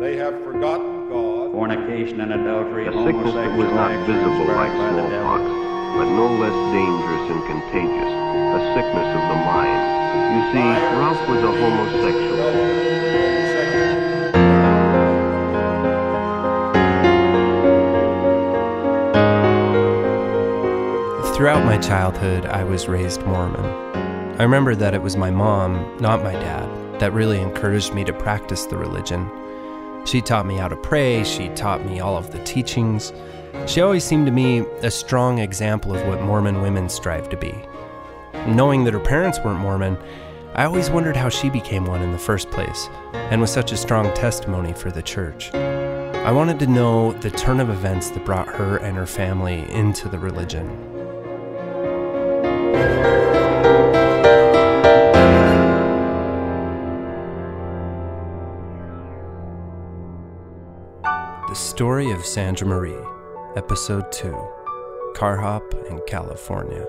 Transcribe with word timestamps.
They 0.00 0.16
have 0.16 0.42
forgotten 0.44 1.10
God. 1.10 1.52
Fornication 1.52 2.22
and 2.22 2.32
adultery, 2.32 2.86
A 2.86 2.92
sickness 3.04 3.34
that 3.34 3.54
was 3.54 3.68
not 3.68 3.92
visible 4.06 4.46
like 4.46 4.72
prescribed 4.72 4.78
by 4.78 4.92
the 4.96 5.02
devil. 5.10 5.36
smallpox, 5.36 5.44
but 5.94 6.08
no 6.16 6.26
less 6.40 6.56
dangerous 6.72 7.24
and 7.28 7.44
contagious, 7.44 8.08
a 8.08 8.60
sickness 8.72 9.08
of 9.12 9.22
the 9.28 9.36
mind. 9.44 9.82
You 10.32 10.40
see, 10.52 10.68
Ralph 10.96 11.20
was 11.28 11.42
a 11.44 11.52
homosexual. 11.52 12.50
Throughout 21.36 21.66
my 21.66 21.76
childhood, 21.76 22.46
I 22.46 22.64
was 22.64 22.88
raised 22.88 23.22
Mormon. 23.26 23.66
I 24.40 24.44
remember 24.44 24.74
that 24.74 24.94
it 24.94 25.02
was 25.02 25.18
my 25.18 25.30
mom, 25.30 25.94
not 26.00 26.22
my 26.22 26.32
dad, 26.32 27.00
that 27.00 27.12
really 27.12 27.38
encouraged 27.38 27.92
me 27.92 28.02
to 28.04 28.14
practice 28.14 28.64
the 28.64 28.78
religion. 28.78 29.30
She 30.10 30.20
taught 30.20 30.44
me 30.44 30.56
how 30.56 30.66
to 30.66 30.74
pray, 30.74 31.22
she 31.22 31.50
taught 31.50 31.86
me 31.86 32.00
all 32.00 32.16
of 32.16 32.32
the 32.32 32.42
teachings. 32.42 33.12
She 33.66 33.80
always 33.80 34.02
seemed 34.02 34.26
to 34.26 34.32
me 34.32 34.58
a 34.82 34.90
strong 34.90 35.38
example 35.38 35.94
of 35.94 36.04
what 36.04 36.20
Mormon 36.20 36.62
women 36.62 36.88
strive 36.88 37.28
to 37.28 37.36
be. 37.36 37.54
Knowing 38.44 38.82
that 38.82 38.92
her 38.92 38.98
parents 38.98 39.38
weren't 39.38 39.60
Mormon, 39.60 39.96
I 40.56 40.64
always 40.64 40.90
wondered 40.90 41.16
how 41.16 41.28
she 41.28 41.48
became 41.48 41.84
one 41.84 42.02
in 42.02 42.10
the 42.10 42.18
first 42.18 42.50
place 42.50 42.88
and 43.12 43.40
was 43.40 43.52
such 43.52 43.70
a 43.70 43.76
strong 43.76 44.12
testimony 44.14 44.72
for 44.72 44.90
the 44.90 45.00
church. 45.00 45.54
I 45.54 46.32
wanted 46.32 46.58
to 46.58 46.66
know 46.66 47.12
the 47.12 47.30
turn 47.30 47.60
of 47.60 47.70
events 47.70 48.10
that 48.10 48.24
brought 48.24 48.48
her 48.48 48.78
and 48.78 48.96
her 48.96 49.06
family 49.06 49.64
into 49.70 50.08
the 50.08 50.18
religion. 50.18 50.89
Story 61.80 62.10
of 62.10 62.26
Sandra 62.26 62.66
Marie, 62.66 63.06
Episode 63.56 64.12
2 64.12 64.36
Car 65.14 65.38
Hop 65.38 65.62
in 65.88 65.98
California. 66.06 66.84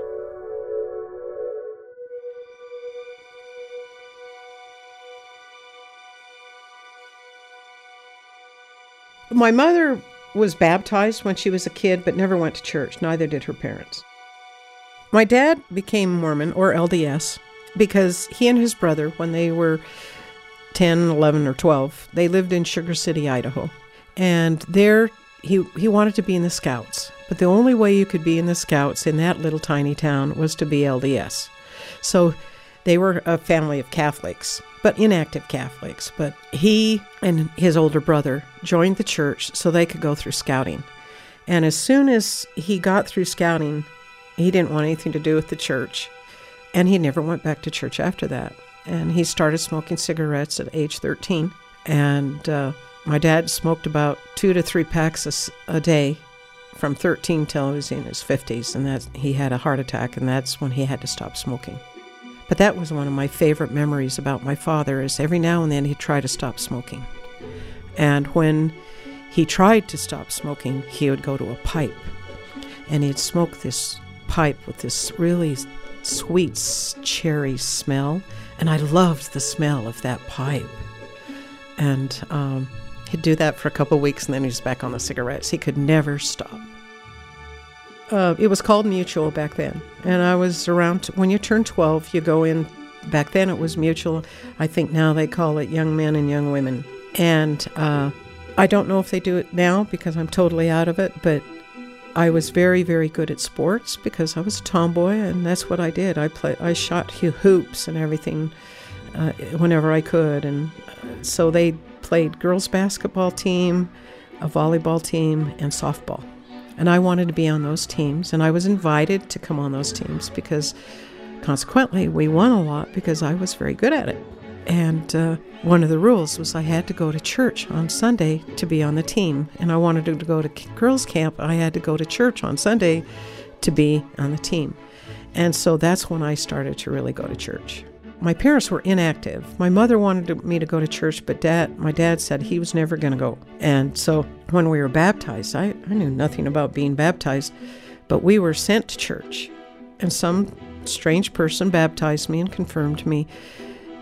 My 9.29 9.49
mother 9.51 9.97
was 10.35 10.55
baptized 10.55 11.23
when 11.23 11.35
she 11.37 11.49
was 11.49 11.65
a 11.65 11.69
kid, 11.69 12.03
but 12.03 12.17
never 12.17 12.35
went 12.35 12.55
to 12.55 12.61
church. 12.61 13.01
Neither 13.01 13.27
did 13.27 13.45
her 13.45 13.53
parents. 13.53 14.03
My 15.13 15.23
dad 15.23 15.61
became 15.73 16.19
Mormon 16.19 16.51
or 16.51 16.73
LDS 16.73 17.39
because 17.77 18.27
he 18.27 18.49
and 18.49 18.57
his 18.57 18.75
brother, 18.75 19.11
when 19.11 19.31
they 19.31 19.53
were 19.53 19.79
10, 20.73 21.11
11, 21.11 21.47
or 21.47 21.53
12, 21.53 22.09
they 22.11 22.27
lived 22.27 22.51
in 22.51 22.65
Sugar 22.65 22.93
City, 22.93 23.29
Idaho. 23.29 23.69
And 24.17 24.59
there 24.61 25.09
he, 25.41 25.63
he 25.77 25.87
wanted 25.87 26.15
to 26.15 26.21
be 26.21 26.35
in 26.35 26.43
the 26.43 26.49
Scouts. 26.49 27.11
But 27.27 27.39
the 27.39 27.45
only 27.45 27.73
way 27.73 27.95
you 27.95 28.05
could 28.05 28.23
be 28.23 28.37
in 28.37 28.45
the 28.45 28.55
Scouts 28.55 29.07
in 29.07 29.17
that 29.17 29.39
little 29.39 29.59
tiny 29.59 29.95
town 29.95 30.35
was 30.35 30.55
to 30.55 30.65
be 30.65 30.81
LDS. 30.81 31.49
So 32.01 32.33
they 32.83 32.97
were 32.97 33.21
a 33.25 33.37
family 33.37 33.79
of 33.79 33.89
Catholics, 33.91 34.61
but 34.83 34.97
inactive 34.99 35.47
Catholics. 35.47 36.11
But 36.17 36.35
he 36.51 37.01
and 37.21 37.49
his 37.51 37.77
older 37.77 38.01
brother 38.01 38.43
joined 38.63 38.97
the 38.97 39.03
church 39.03 39.55
so 39.55 39.71
they 39.71 39.85
could 39.85 40.01
go 40.01 40.15
through 40.15 40.33
scouting. 40.33 40.83
And 41.47 41.65
as 41.65 41.75
soon 41.75 42.09
as 42.09 42.45
he 42.55 42.79
got 42.79 43.07
through 43.07 43.25
scouting, 43.25 43.85
he 44.37 44.51
didn't 44.51 44.71
want 44.71 44.85
anything 44.85 45.11
to 45.13 45.19
do 45.19 45.35
with 45.35 45.49
the 45.49 45.55
church. 45.55 46.09
And 46.73 46.87
he 46.87 46.97
never 46.97 47.21
went 47.21 47.43
back 47.43 47.61
to 47.63 47.71
church 47.71 47.99
after 47.99 48.27
that. 48.27 48.55
And 48.85 49.11
he 49.11 49.23
started 49.23 49.57
smoking 49.59 49.97
cigarettes 49.97 50.59
at 50.59 50.73
age 50.73 50.99
13. 50.99 51.51
And 51.85 52.47
uh, 52.47 52.71
my 53.05 53.17
dad 53.17 53.49
smoked 53.49 53.85
about 53.85 54.19
two 54.35 54.53
to 54.53 54.61
three 54.61 54.83
packs 54.83 55.51
a, 55.67 55.75
a 55.75 55.79
day 55.79 56.17
from 56.75 56.95
13 56.95 57.45
till 57.45 57.69
he 57.69 57.75
was 57.75 57.91
in 57.91 58.03
his 58.03 58.23
50s. 58.23 58.75
And 58.75 58.85
that 58.85 59.07
he 59.13 59.33
had 59.33 59.51
a 59.51 59.57
heart 59.57 59.79
attack, 59.79 60.17
and 60.17 60.27
that's 60.27 60.61
when 60.61 60.71
he 60.71 60.85
had 60.85 61.01
to 61.01 61.07
stop 61.07 61.37
smoking. 61.37 61.79
But 62.47 62.57
that 62.57 62.75
was 62.75 62.91
one 62.91 63.07
of 63.07 63.13
my 63.13 63.27
favorite 63.27 63.71
memories 63.71 64.17
about 64.17 64.43
my 64.43 64.55
father 64.55 65.01
is 65.01 65.19
every 65.19 65.39
now 65.39 65.63
and 65.63 65.71
then 65.71 65.85
he'd 65.85 65.99
try 65.99 66.19
to 66.19 66.27
stop 66.27 66.59
smoking. 66.59 67.05
And 67.97 68.27
when 68.27 68.73
he 69.31 69.45
tried 69.45 69.87
to 69.89 69.97
stop 69.97 70.31
smoking, 70.31 70.81
he 70.89 71.09
would 71.09 71.23
go 71.23 71.37
to 71.37 71.51
a 71.51 71.55
pipe. 71.55 71.95
And 72.89 73.03
he'd 73.03 73.19
smoke 73.19 73.59
this 73.59 73.99
pipe 74.27 74.57
with 74.67 74.79
this 74.79 75.17
really 75.17 75.55
sweet 76.03 76.95
cherry 77.03 77.57
smell. 77.57 78.21
And 78.59 78.69
I 78.69 78.77
loved 78.77 79.33
the 79.33 79.39
smell 79.39 79.87
of 79.87 80.01
that 80.01 80.19
pipe. 80.27 80.67
And 81.77 82.21
um, 82.29 82.67
he'd 83.11 83.21
do 83.21 83.35
that 83.35 83.57
for 83.57 83.67
a 83.67 83.71
couple 83.71 83.99
weeks 83.99 84.25
and 84.25 84.33
then 84.33 84.43
he 84.43 84.47
was 84.47 84.61
back 84.61 84.83
on 84.83 84.93
the 84.93 84.99
cigarettes. 84.99 85.49
He 85.49 85.57
could 85.57 85.77
never 85.77 86.17
stop. 86.17 86.59
Uh, 88.09 88.35
it 88.39 88.47
was 88.47 88.61
called 88.61 88.85
Mutual 88.85 89.31
back 89.31 89.55
then. 89.55 89.81
And 90.03 90.21
I 90.21 90.35
was 90.35 90.67
around, 90.67 91.07
when 91.15 91.29
you 91.29 91.37
turn 91.37 91.63
12, 91.63 92.13
you 92.13 92.21
go 92.21 92.43
in. 92.43 92.65
Back 93.07 93.31
then 93.31 93.49
it 93.49 93.57
was 93.57 93.77
Mutual. 93.77 94.23
I 94.59 94.67
think 94.67 94.91
now 94.91 95.11
they 95.11 95.27
call 95.27 95.57
it 95.57 95.69
Young 95.69 95.95
Men 95.95 96.15
and 96.15 96.29
Young 96.29 96.51
Women. 96.51 96.85
And 97.15 97.67
uh, 97.75 98.11
I 98.57 98.67
don't 98.67 98.87
know 98.87 98.99
if 98.99 99.11
they 99.11 99.19
do 99.19 99.37
it 99.37 99.53
now 99.53 99.85
because 99.85 100.15
I'm 100.15 100.27
totally 100.27 100.69
out 100.69 100.87
of 100.87 100.99
it, 100.99 101.13
but 101.21 101.41
I 102.15 102.29
was 102.29 102.49
very, 102.49 102.83
very 102.83 103.09
good 103.09 103.31
at 103.31 103.39
sports 103.39 103.97
because 103.97 104.37
I 104.37 104.41
was 104.41 104.59
a 104.59 104.63
tomboy, 104.63 105.13
and 105.13 105.45
that's 105.45 105.69
what 105.69 105.79
I 105.79 105.89
did. 105.89 106.17
I 106.17 106.27
play, 106.27 106.55
I 106.59 106.73
shot 106.73 107.11
hoops 107.11 107.87
and 107.87 107.97
everything 107.97 108.51
uh, 109.15 109.31
whenever 109.57 109.91
I 109.91 110.01
could, 110.01 110.45
and 110.45 110.69
uh, 110.87 111.23
so 111.23 111.49
they 111.49 111.75
played 112.11 112.37
girls 112.39 112.67
basketball 112.67 113.31
team, 113.31 113.89
a 114.41 114.49
volleyball 114.49 115.01
team, 115.01 115.47
and 115.59 115.71
softball. 115.71 116.21
And 116.77 116.89
I 116.89 116.99
wanted 116.99 117.29
to 117.29 117.33
be 117.33 117.47
on 117.47 117.63
those 117.63 117.85
teams, 117.85 118.33
and 118.33 118.43
I 118.43 118.51
was 118.51 118.65
invited 118.65 119.29
to 119.29 119.39
come 119.39 119.57
on 119.57 119.71
those 119.71 119.93
teams 119.93 120.29
because, 120.29 120.75
consequently, 121.41 122.09
we 122.09 122.27
won 122.27 122.51
a 122.51 122.61
lot 122.61 122.91
because 122.91 123.23
I 123.23 123.33
was 123.33 123.53
very 123.53 123.73
good 123.73 123.93
at 123.93 124.09
it. 124.09 124.21
And 124.65 125.15
uh, 125.15 125.37
one 125.61 125.83
of 125.83 125.89
the 125.89 125.99
rules 125.99 126.37
was 126.37 126.53
I 126.53 126.63
had 126.63 126.85
to 126.87 126.93
go 126.93 127.13
to 127.13 127.19
church 127.21 127.71
on 127.71 127.87
Sunday 127.87 128.39
to 128.57 128.65
be 128.65 128.83
on 128.83 128.95
the 128.95 129.03
team. 129.03 129.47
And 129.57 129.71
I 129.71 129.77
wanted 129.77 130.03
to 130.03 130.25
go 130.25 130.41
to 130.41 130.49
girls' 130.75 131.05
camp. 131.05 131.35
I 131.39 131.53
had 131.53 131.73
to 131.75 131.79
go 131.79 131.95
to 131.95 132.05
church 132.05 132.43
on 132.43 132.57
Sunday 132.57 133.05
to 133.61 133.71
be 133.71 134.03
on 134.17 134.31
the 134.31 134.37
team. 134.37 134.75
And 135.33 135.55
so 135.55 135.77
that's 135.77 136.09
when 136.09 136.23
I 136.23 136.33
started 136.33 136.77
to 136.79 136.91
really 136.91 137.13
go 137.13 137.25
to 137.25 137.37
church. 137.37 137.85
My 138.21 138.35
parents 138.35 138.69
were 138.69 138.81
inactive. 138.81 139.59
My 139.59 139.69
mother 139.69 139.97
wanted 139.97 140.45
me 140.45 140.59
to 140.59 140.65
go 140.67 140.79
to 140.79 140.87
church, 140.87 141.25
but 141.25 141.41
dad, 141.41 141.79
my 141.79 141.91
dad 141.91 142.21
said 142.21 142.43
he 142.43 142.59
was 142.59 142.75
never 142.75 142.95
going 142.95 143.13
to 143.13 143.17
go. 143.17 143.39
And 143.59 143.97
so 143.97 144.27
when 144.51 144.69
we 144.69 144.79
were 144.79 144.87
baptized, 144.87 145.55
I, 145.55 145.73
I 145.89 145.93
knew 145.95 146.11
nothing 146.11 146.45
about 146.45 146.71
being 146.71 146.93
baptized, 146.93 147.51
but 148.07 148.23
we 148.23 148.37
were 148.37 148.53
sent 148.53 148.87
to 148.89 148.97
church. 148.97 149.49
And 149.99 150.13
some 150.13 150.55
strange 150.85 151.33
person 151.33 151.71
baptized 151.71 152.29
me 152.29 152.39
and 152.39 152.51
confirmed 152.51 153.07
me. 153.07 153.25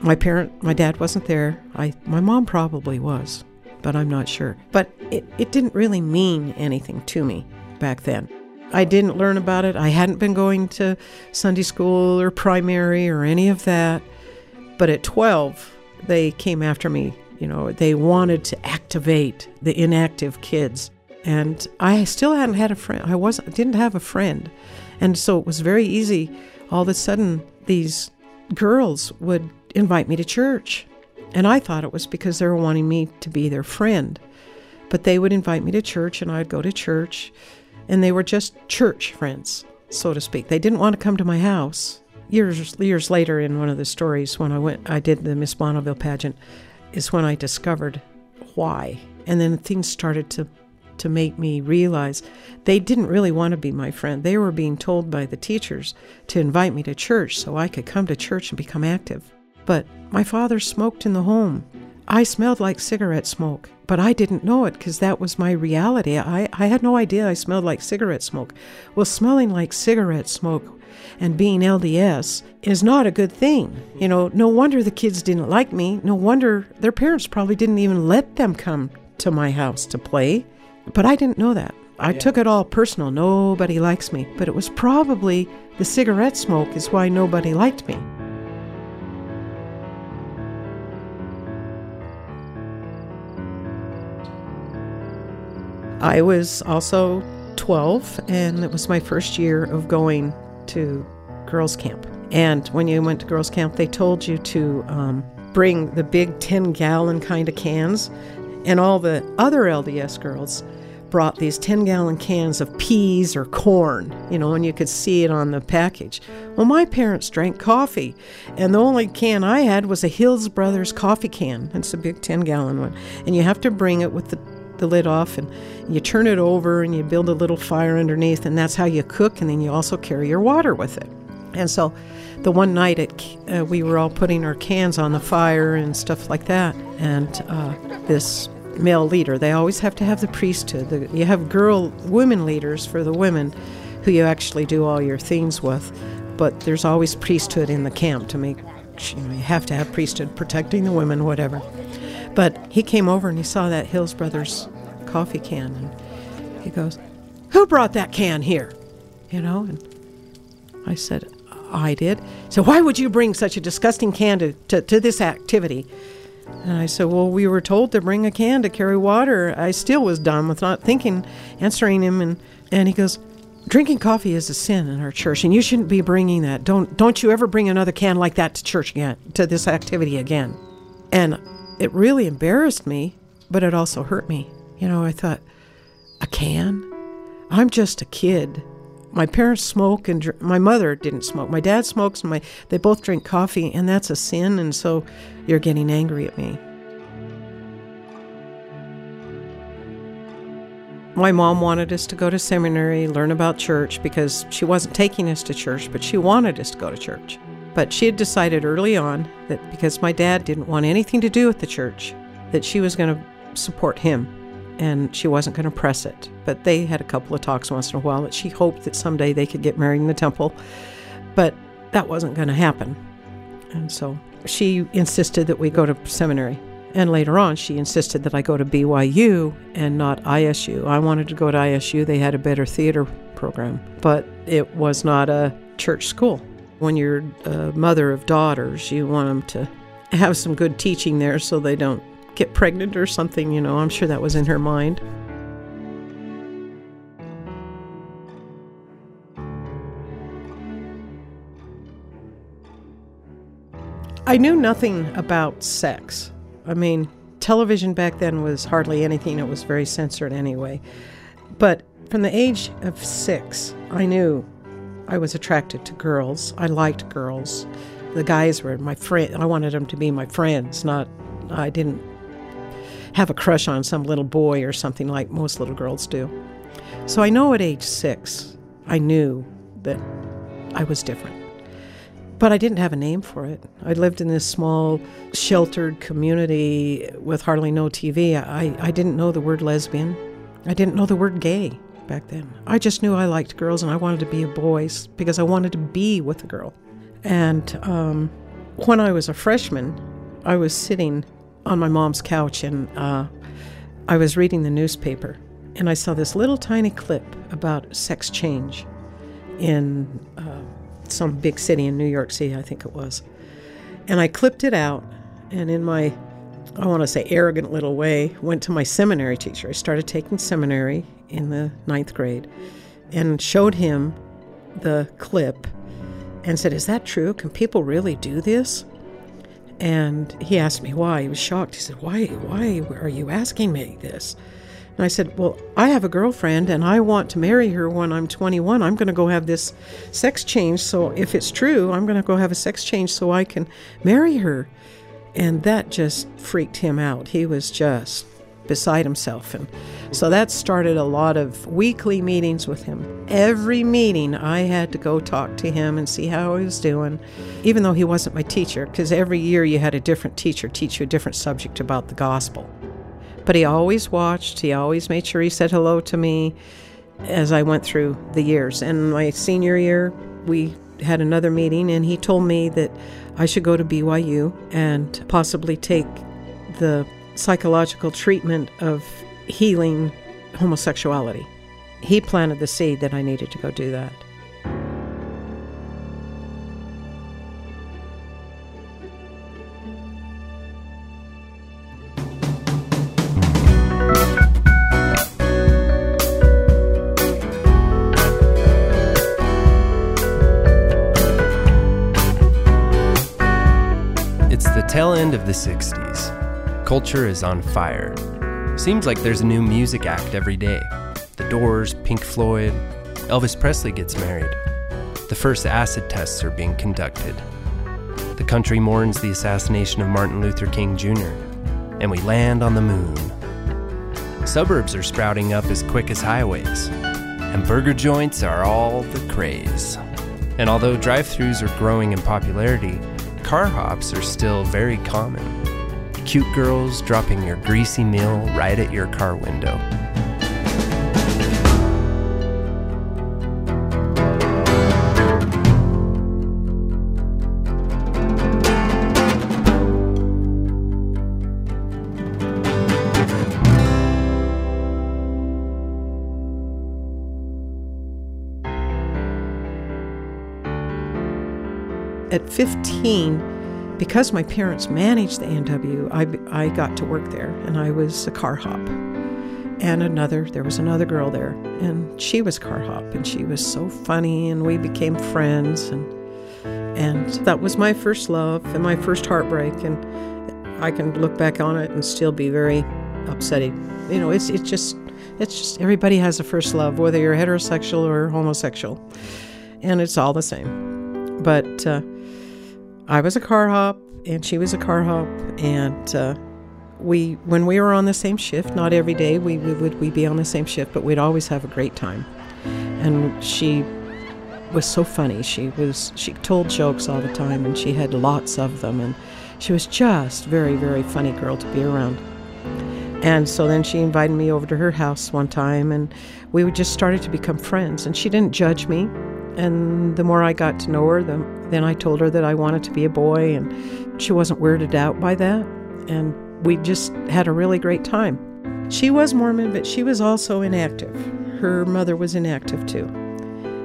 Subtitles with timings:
[0.01, 1.63] My parent, my dad wasn't there.
[1.75, 3.45] I, my mom probably was,
[3.81, 4.57] but I'm not sure.
[4.73, 7.45] But it, it didn't really mean anything to me
[7.79, 8.27] back then.
[8.71, 9.75] I didn't learn about it.
[9.75, 10.95] I hadn't been going to
[11.31, 14.01] Sunday school or primary or any of that.
[14.79, 17.13] But at 12, they came after me.
[17.37, 20.89] You know, they wanted to activate the inactive kids.
[21.25, 23.03] And I still hadn't had a friend.
[23.05, 24.49] I wasn't didn't have a friend.
[25.01, 26.31] And so it was very easy.
[26.71, 28.09] All of a sudden, these
[28.53, 30.87] girls would invite me to church.
[31.33, 34.17] And I thought it was because they were wanting me to be their friend.
[34.89, 37.33] But they would invite me to church and I'd go to church.
[37.89, 40.47] And they were just church friends, so to speak.
[40.47, 42.01] They didn't want to come to my house.
[42.29, 45.53] Years years later in one of the stories when I went I did the Miss
[45.53, 46.35] Bonneville pageant
[46.93, 48.01] is when I discovered
[48.55, 48.99] why.
[49.25, 50.47] And then things started to
[50.99, 52.21] to make me realize
[52.65, 54.23] they didn't really want to be my friend.
[54.23, 55.95] They were being told by the teachers
[56.27, 59.23] to invite me to church so I could come to church and become active.
[59.65, 61.63] But my father smoked in the home.
[62.07, 66.17] I smelled like cigarette smoke, but I didn't know it because that was my reality.
[66.17, 68.53] I, I had no idea I smelled like cigarette smoke.
[68.95, 70.78] Well, smelling like cigarette smoke
[71.19, 73.81] and being LDS is not a good thing.
[73.99, 75.99] You know, no wonder the kids didn't like me.
[76.03, 80.45] No wonder their parents probably didn't even let them come to my house to play.
[80.93, 81.75] But I didn't know that.
[81.99, 83.11] I took it all personal.
[83.11, 84.27] Nobody likes me.
[84.37, 87.97] But it was probably the cigarette smoke is why nobody liked me.
[96.01, 97.21] I was also
[97.57, 100.33] 12, and it was my first year of going
[100.69, 101.05] to
[101.45, 102.05] girls' camp.
[102.31, 105.23] And when you went to girls' camp, they told you to um,
[105.53, 108.09] bring the big 10 gallon kind of cans.
[108.65, 110.63] And all the other LDS girls
[111.09, 115.23] brought these 10 gallon cans of peas or corn, you know, and you could see
[115.23, 116.21] it on the package.
[116.55, 118.15] Well, my parents drank coffee,
[118.57, 121.71] and the only can I had was a Hills Brothers coffee can.
[121.73, 122.95] It's a big 10 gallon one.
[123.25, 124.37] And you have to bring it with the
[124.79, 125.49] the lid off and
[125.87, 129.03] you turn it over and you build a little fire underneath and that's how you
[129.03, 131.07] cook and then you also carry your water with it.
[131.53, 131.93] And so
[132.39, 135.95] the one night it, uh, we were all putting our cans on the fire and
[135.95, 137.75] stuff like that and uh,
[138.07, 140.89] this male leader they always have to have the priesthood.
[140.89, 143.53] The, you have girl women leaders for the women
[144.03, 145.91] who you actually do all your things with
[146.37, 148.57] but there's always priesthood in the camp to make
[149.11, 151.61] you know you have to have priesthood protecting the women whatever
[152.39, 154.69] but he came over and he saw that Hills Brothers
[155.05, 156.97] coffee can and he goes,
[157.49, 158.71] Who brought that can here?
[159.29, 159.83] You know, and
[160.87, 161.29] I said,
[161.73, 162.21] I did.
[162.47, 165.85] So why would you bring such a disgusting can to, to, to this activity?
[166.47, 169.53] And I said, Well, we were told to bring a can to carry water.
[169.57, 171.25] I still was dumb with not thinking,
[171.59, 172.21] answering him.
[172.21, 172.39] And,
[172.71, 173.19] and he goes,
[173.67, 176.63] Drinking coffee is a sin in our church, and you shouldn't be bringing that.
[176.63, 180.15] Don't, don't you ever bring another can like that to church again, to this activity
[180.15, 180.55] again.
[181.11, 181.37] And
[181.79, 183.15] it really embarrassed me,
[183.49, 184.49] but it also hurt me.
[184.77, 185.39] You know, I thought,
[186.21, 186.85] a can?
[187.49, 188.61] I'm just a kid.
[189.11, 191.49] My parents smoke, and dr- my mother didn't smoke.
[191.49, 194.59] My dad smokes, and my they both drink coffee, and that's a sin.
[194.59, 195.03] And so,
[195.47, 196.59] you're getting angry at me.
[201.15, 205.29] My mom wanted us to go to seminary, learn about church, because she wasn't taking
[205.29, 207.39] us to church, but she wanted us to go to church.
[207.73, 211.47] But she had decided early on that because my dad didn't want anything to do
[211.47, 212.15] with the church,
[212.51, 213.23] that she was going to
[213.59, 214.35] support him
[214.79, 216.29] and she wasn't going to press it.
[216.45, 218.95] But they had a couple of talks once in a while that she hoped that
[218.95, 220.53] someday they could get married in the temple.
[221.35, 221.53] But
[221.91, 222.95] that wasn't going to happen.
[223.71, 226.57] And so she insisted that we go to seminary.
[226.95, 230.87] And later on, she insisted that I go to BYU and not ISU.
[230.87, 233.05] I wanted to go to ISU, they had a better theater
[233.35, 236.41] program, but it was not a church school.
[236.79, 239.41] When you're a uh, mother of daughters, you want them
[240.11, 242.01] to have some good teaching there so they don't
[242.35, 243.77] get pregnant or something, you know.
[243.79, 245.01] I'm sure that was in her mind.
[254.25, 256.31] I knew nothing about sex.
[256.67, 257.09] I mean,
[257.39, 260.79] television back then was hardly anything, it was very censored anyway.
[261.57, 264.45] But from the age of six, I knew
[265.09, 266.53] I was attracted to girls.
[266.57, 267.65] I liked girls.
[268.13, 269.35] The guys were my friend.
[269.35, 271.09] I wanted them to be my friends, not
[271.49, 271.99] I didn't
[273.15, 276.29] have a crush on some little boy or something like most little girls do.
[277.07, 279.43] So I know at age 6, I knew
[279.81, 279.99] that
[280.75, 281.35] I was different.
[282.37, 283.63] But I didn't have a name for it.
[283.83, 285.01] I lived in this small,
[285.33, 288.35] sheltered community with hardly no TV.
[288.35, 290.15] I, I didn't know the word lesbian.
[290.67, 292.51] I didn't know the word gay back then.
[292.65, 295.43] I just knew I liked girls and I wanted to be a boy because I
[295.43, 296.73] wanted to be with a girl.
[297.23, 298.29] And um,
[298.77, 299.95] when I was a freshman,
[300.43, 301.23] I was sitting
[301.67, 303.27] on my mom's couch and uh,
[304.07, 305.37] I was reading the newspaper
[305.75, 307.23] and I saw this little tiny clip
[307.53, 308.87] about sex change
[309.59, 310.61] in uh,
[311.07, 313.21] some big city in New York City, I think it was.
[314.07, 315.03] And I clipped it out
[315.51, 316.11] and in my
[316.77, 319.69] I want to say arrogant little way, went to my seminary teacher.
[319.69, 322.49] I started taking seminary in the ninth grade
[323.11, 324.13] and showed him
[324.81, 325.67] the clip
[326.43, 327.33] and said, Is that true?
[327.33, 328.85] Can people really do this?
[329.79, 331.23] And he asked me why.
[331.23, 331.75] He was shocked.
[331.75, 334.35] He said, Why, why are you asking me this?
[334.97, 338.11] And I said, Well, I have a girlfriend and I want to marry her when
[338.11, 338.81] I'm 21.
[338.81, 339.73] I'm going to go have this
[340.11, 340.81] sex change.
[340.81, 343.67] So if it's true, I'm going to go have a sex change so I can
[344.03, 344.67] marry her.
[345.35, 347.29] And that just freaked him out.
[347.29, 348.25] He was just
[348.69, 349.53] beside himself.
[349.53, 349.67] And
[350.11, 353.25] so that started a lot of weekly meetings with him.
[353.27, 357.19] Every meeting, I had to go talk to him and see how he was doing,
[357.63, 360.99] even though he wasn't my teacher, because every year you had a different teacher teach
[360.99, 362.69] you a different subject about the gospel.
[363.43, 366.55] But he always watched, he always made sure he said hello to me
[367.21, 368.81] as I went through the years.
[368.83, 370.13] And my senior year,
[370.45, 372.91] we had another meeting, and he told me that
[373.35, 376.07] I should go to BYU and possibly take
[376.77, 377.07] the
[377.39, 379.05] psychological treatment of
[379.47, 380.11] healing
[380.55, 381.45] homosexuality.
[382.01, 384.13] He planted the seed that I needed to go do that.
[404.51, 406.38] It's the tail end of the 60s.
[406.89, 408.15] Culture is on fire.
[408.75, 410.81] Seems like there's a new music act every day.
[411.35, 412.73] The Doors, Pink Floyd,
[413.29, 414.49] Elvis Presley gets married.
[415.29, 417.35] The first acid tests are being conducted.
[418.37, 421.27] The country mourns the assassination of Martin Luther King Jr.,
[422.01, 423.15] and we land on the moon.
[424.47, 429.95] Suburbs are sprouting up as quick as highways, and burger joints are all the craze.
[430.57, 432.99] And although drive throughs are growing in popularity,
[433.43, 435.58] car hops are still very common.
[436.29, 439.79] Cute girls dropping your greasy meal right at your car window.
[462.31, 463.58] At 15,
[463.99, 468.25] because my parents managed the A&W, I, I got to work there and I was
[468.25, 468.79] a car hop.
[469.81, 473.65] And another, there was another girl there, and she was car hop, and she was
[473.65, 476.05] so funny, and we became friends, and
[476.97, 481.61] and that was my first love and my first heartbreak, and I can look back
[481.61, 482.83] on it and still be very
[483.27, 483.73] upsetting.
[484.11, 484.97] You know, it's it's just
[485.39, 489.01] it's just everybody has a first love, whether you're heterosexual or homosexual,
[489.81, 491.41] and it's all the same.
[491.41, 492.01] But uh,
[493.09, 496.35] I was a car hop, and she was a car hop, and uh,
[496.99, 500.11] we when we were on the same shift, not every day we, we would we
[500.11, 502.23] be on the same shift, but we'd always have a great time.
[503.01, 503.83] And she
[504.73, 505.41] was so funny.
[505.41, 509.15] She was she told jokes all the time, and she had lots of them, and
[509.57, 512.19] she was just very very funny girl to be around.
[513.23, 516.13] And so then she invited me over to her house one time, and
[516.51, 518.05] we just started to become friends.
[518.05, 519.09] And she didn't judge me.
[519.57, 521.37] And the more I got to know her, the,
[521.69, 524.95] then I told her that I wanted to be a boy, and she wasn't weirded
[524.95, 525.65] out by that.
[526.07, 528.37] And we just had a really great time.
[528.89, 531.15] She was Mormon, but she was also inactive.
[531.59, 533.05] Her mother was inactive too.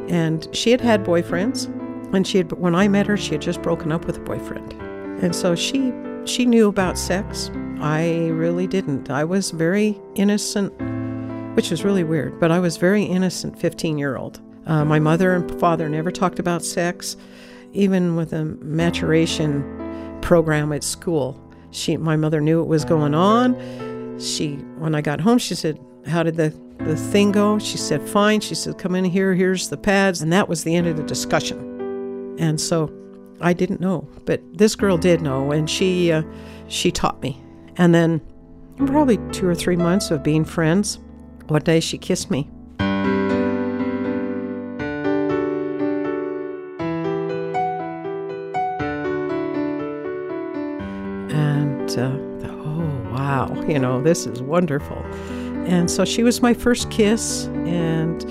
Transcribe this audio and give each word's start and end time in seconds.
And 0.08 0.48
she 0.54 0.70
had 0.70 0.80
had 0.80 1.04
boyfriends, 1.04 1.66
and 2.14 2.26
she 2.26 2.38
had, 2.38 2.52
when 2.52 2.74
I 2.74 2.88
met 2.88 3.06
her, 3.06 3.16
she 3.16 3.32
had 3.32 3.42
just 3.42 3.62
broken 3.62 3.92
up 3.92 4.04
with 4.04 4.16
a 4.16 4.20
boyfriend. 4.20 4.72
And 5.22 5.34
so 5.34 5.54
she 5.54 5.92
she 6.24 6.46
knew 6.46 6.68
about 6.68 6.98
sex. 6.98 7.50
I 7.80 8.28
really 8.28 8.66
didn't. 8.66 9.10
I 9.10 9.24
was 9.24 9.50
very 9.50 10.00
innocent, 10.14 10.72
which 11.54 11.70
was 11.70 11.84
really 11.84 12.04
weird, 12.04 12.40
but 12.40 12.50
I 12.50 12.58
was 12.60 12.78
very 12.78 13.04
innocent 13.04 13.58
15 13.58 13.98
year 13.98 14.16
old. 14.16 14.40
Uh, 14.66 14.84
my 14.84 14.98
mother 14.98 15.34
and 15.34 15.60
father 15.60 15.88
never 15.88 16.10
talked 16.10 16.38
about 16.38 16.64
sex, 16.64 17.16
even 17.72 18.16
with 18.16 18.32
a 18.32 18.44
maturation 18.44 20.18
program 20.22 20.72
at 20.72 20.82
school. 20.82 21.40
She, 21.70 21.96
my 21.96 22.16
mother 22.16 22.40
knew 22.40 22.60
what 22.60 22.68
was 22.68 22.84
going 22.84 23.14
on. 23.14 24.18
She, 24.18 24.54
when 24.78 24.94
I 24.94 25.00
got 25.00 25.20
home, 25.20 25.38
she 25.38 25.54
said, 25.54 25.78
"How 26.06 26.22
did 26.22 26.36
the 26.36 26.54
the 26.78 26.96
thing 26.96 27.32
go?" 27.32 27.58
She 27.58 27.76
said, 27.76 28.00
"Fine." 28.08 28.40
She 28.40 28.54
said, 28.54 28.78
"Come 28.78 28.94
in 28.94 29.04
here. 29.04 29.34
Here's 29.34 29.68
the 29.68 29.76
pads," 29.76 30.22
and 30.22 30.32
that 30.32 30.48
was 30.48 30.64
the 30.64 30.74
end 30.74 30.86
of 30.86 30.96
the 30.96 31.02
discussion. 31.02 32.36
And 32.38 32.60
so, 32.60 32.92
I 33.40 33.52
didn't 33.52 33.80
know, 33.80 34.08
but 34.24 34.40
this 34.56 34.76
girl 34.76 34.96
did 34.96 35.20
know, 35.20 35.50
and 35.50 35.68
she 35.68 36.12
uh, 36.12 36.22
she 36.68 36.90
taught 36.90 37.20
me. 37.22 37.42
And 37.76 37.94
then, 37.94 38.20
probably 38.76 39.18
two 39.32 39.46
or 39.48 39.54
three 39.54 39.76
months 39.76 40.10
of 40.10 40.22
being 40.22 40.44
friends, 40.44 41.00
one 41.48 41.62
day 41.62 41.80
she 41.80 41.98
kissed 41.98 42.30
me. 42.30 42.48
Uh, 51.96 52.18
oh 52.44 53.12
wow, 53.12 53.64
you 53.68 53.78
know 53.78 54.02
this 54.02 54.26
is 54.26 54.42
wonderful. 54.42 54.98
And 55.66 55.90
so 55.90 56.04
she 56.04 56.22
was 56.22 56.42
my 56.42 56.52
first 56.52 56.90
kiss, 56.90 57.46
and 57.64 58.24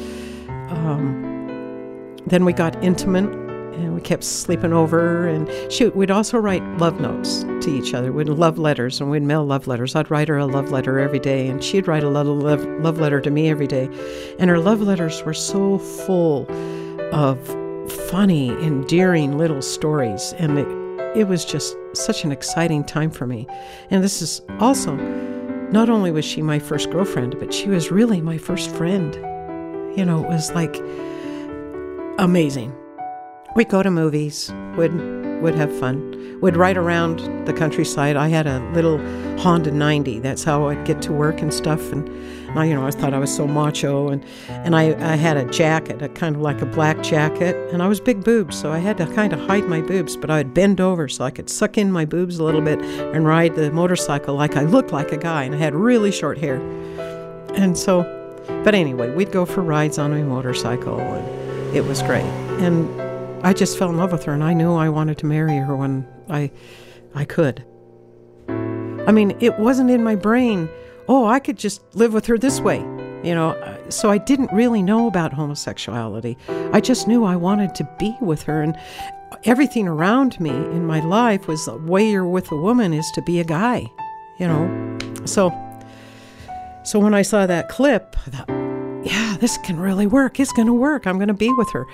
um, 0.70 2.16
then 2.28 2.46
we 2.46 2.54
got 2.54 2.82
intimate, 2.84 3.26
and 3.26 3.96
we 3.96 4.02
kept 4.02 4.24
sleeping 4.24 4.72
over. 4.72 5.28
And 5.28 5.50
she, 5.72 5.88
we'd 5.88 6.12
also 6.12 6.38
write 6.38 6.64
love 6.78 7.00
notes 7.00 7.44
to 7.44 7.70
each 7.70 7.96
other. 7.96 8.12
We'd 8.12 8.30
love 8.30 8.60
letters, 8.60 9.02
and 9.02 9.10
we'd 9.10 9.24
mail 9.24 9.44
love 9.46 9.66
letters. 9.66 9.96
I'd 9.96 10.12
write 10.12 10.28
her 10.28 10.38
a 10.38 10.46
love 10.46 10.72
letter 10.72 11.00
every 11.00 11.20
day, 11.20 11.48
and 11.48 11.64
she'd 11.64 11.88
write 11.88 12.04
a 12.04 12.10
little 12.10 12.36
love, 12.36 12.64
love 12.82 13.00
letter 13.00 13.20
to 13.22 13.32
me 13.32 13.50
every 13.50 13.68
day. 13.68 13.90
And 14.38 14.50
her 14.50 14.60
love 14.60 14.82
letters 14.82 15.24
were 15.24 15.34
so 15.34 15.80
full 15.80 16.48
of 17.12 17.40
funny, 18.10 18.50
endearing 18.50 19.38
little 19.38 19.62
stories, 19.62 20.34
and 20.38 20.60
it, 20.60 20.68
it 21.16 21.28
was 21.28 21.46
just 21.46 21.76
such 21.94 22.24
an 22.24 22.32
exciting 22.32 22.84
time 22.84 23.12
for 23.12 23.28
me. 23.28 23.48
And 23.90 24.04
this 24.04 24.22
is 24.22 24.42
also, 24.60 24.96
not 25.72 25.90
only 25.90 26.12
was 26.12 26.26
she 26.26 26.42
my 26.42 26.60
first 26.60 26.92
girlfriend, 26.92 27.40
but 27.40 27.54
she 27.54 27.70
was 27.70 27.92
really 27.92 28.22
my 28.22 28.38
first 28.38 28.70
friend. 28.72 29.14
You 29.98 30.06
know, 30.06 30.24
it 30.24 30.28
was 30.28 30.52
like 30.54 30.82
amazing. 32.18 32.76
We'd 33.56 33.70
go 33.70 33.84
to 33.84 33.92
movies, 33.92 34.52
we'd 34.78 35.23
would 35.44 35.56
have 35.56 35.72
fun. 35.78 36.40
Would 36.42 36.58
ride 36.58 36.78
around 36.78 37.20
the 37.46 37.54
countryside. 37.54 38.16
I 38.16 38.30
had 38.30 38.48
a 38.48 38.60
little 38.72 38.98
Honda 39.40 39.72
90. 39.72 40.20
That's 40.20 40.44
how 40.44 40.68
I'd 40.70 40.86
get 40.86 41.02
to 41.04 41.12
work 41.12 41.42
and 41.42 41.54
stuff. 41.54 41.92
And, 41.92 42.10
I, 42.58 42.66
you 42.66 42.74
know, 42.74 42.86
I 42.86 42.92
thought 42.92 43.14
I 43.14 43.20
was 43.20 43.34
so 43.34 43.46
macho. 43.46 44.10
And, 44.10 44.24
and 44.48 44.76
I, 44.76 44.96
I 45.12 45.16
had 45.16 45.38
a 45.38 45.46
jacket, 45.46 46.02
a 46.02 46.10
kind 46.10 46.36
of 46.36 46.42
like 46.42 46.62
a 46.62 46.66
black 46.66 47.04
jacket. 47.04 47.56
And 47.72 47.84
I 47.84 47.88
was 47.88 48.00
big 48.00 48.24
boobs, 48.24 48.60
so 48.60 48.72
I 48.72 48.80
had 48.80 48.98
to 48.98 49.06
kind 49.14 49.34
of 49.34 49.40
hide 49.42 49.66
my 49.66 49.82
boobs. 49.82 50.16
But 50.16 50.30
I 50.30 50.38
would 50.38 50.54
bend 50.54 50.82
over 50.82 51.08
so 51.08 51.26
I 51.26 51.32
could 51.32 51.50
suck 51.50 51.78
in 51.78 51.92
my 51.92 52.06
boobs 52.06 52.40
a 52.40 52.44
little 52.44 52.62
bit 52.62 52.80
and 52.82 53.26
ride 53.26 53.56
the 53.56 53.72
motorcycle 53.72 54.36
like 54.36 54.56
I 54.56 54.64
looked 54.64 54.92
like 54.92 55.12
a 55.12 55.18
guy. 55.18 55.44
And 55.44 55.54
I 55.54 55.58
had 55.58 55.76
really 55.76 56.12
short 56.12 56.38
hair. 56.38 56.56
And 57.54 57.78
so, 57.78 58.04
but 58.64 58.74
anyway, 58.76 59.14
we'd 59.14 59.32
go 59.32 59.46
for 59.46 59.62
rides 59.62 60.00
on 60.00 60.12
my 60.12 60.24
motorcycle. 60.24 61.00
And 61.00 61.76
it 61.76 61.84
was 61.84 62.02
great. 62.02 62.24
And 62.64 63.13
I 63.44 63.54
just 63.54 63.78
fell 63.78 63.90
in 63.90 63.98
love 63.98 64.12
with 64.12 64.24
her, 64.24 64.34
and 64.34 64.44
I 64.44 64.54
knew 64.54 64.74
I 64.74 64.88
wanted 64.90 65.18
to 65.20 65.26
marry 65.26 65.58
her 65.58 65.76
when 65.76 66.08
I, 66.30 66.50
I 67.14 67.26
could. 67.26 67.66
I 68.48 69.12
mean, 69.12 69.36
it 69.42 69.60
wasn't 69.60 69.92
in 69.92 70.02
my 70.02 70.16
brain. 70.16 70.70
Oh, 71.10 71.26
I 71.26 71.40
could 71.40 71.58
just 71.58 71.82
live 71.94 72.14
with 72.14 72.26
her 72.28 72.38
this 72.38 72.62
way, 72.62 72.80
you 73.22 73.36
know. 73.36 73.80
So 73.90 74.10
I 74.10 74.18
didn't 74.18 74.52
really 74.54 74.82
know 74.82 75.08
about 75.08 75.34
homosexuality. 75.34 76.38
I 76.72 76.80
just 76.80 77.06
knew 77.06 77.26
I 77.26 77.36
wanted 77.36 77.76
to 77.76 77.90
be 78.00 78.16
with 78.22 78.44
her, 78.44 78.62
and 78.62 78.78
everything 79.44 79.90
around 79.90 80.40
me 80.40 80.52
in 80.52 80.88
my 80.88 81.02
life 81.02 81.46
was 81.46 81.66
the 81.66 81.76
way 81.76 82.10
you're 82.10 82.26
with 82.26 82.50
a 82.50 82.56
woman 82.56 82.94
is 82.94 83.12
to 83.16 83.22
be 83.22 83.42
a 83.42 83.44
guy, 83.44 83.92
you 84.40 84.48
know. 84.48 84.98
So, 85.26 85.52
so 86.86 86.98
when 86.98 87.14
I 87.14 87.24
saw 87.24 87.46
that 87.46 87.68
clip, 87.68 88.16
I 88.26 88.30
thought, 88.30 88.50
yeah, 89.06 89.36
this 89.42 89.58
can 89.66 89.82
really 89.82 90.08
work. 90.08 90.40
It's 90.40 90.54
going 90.54 90.68
to 90.68 90.74
work. 90.74 91.06
I'm 91.06 91.18
going 91.18 91.28
to 91.28 91.34
be 91.34 91.52
with 91.58 91.70
her. 91.72 91.86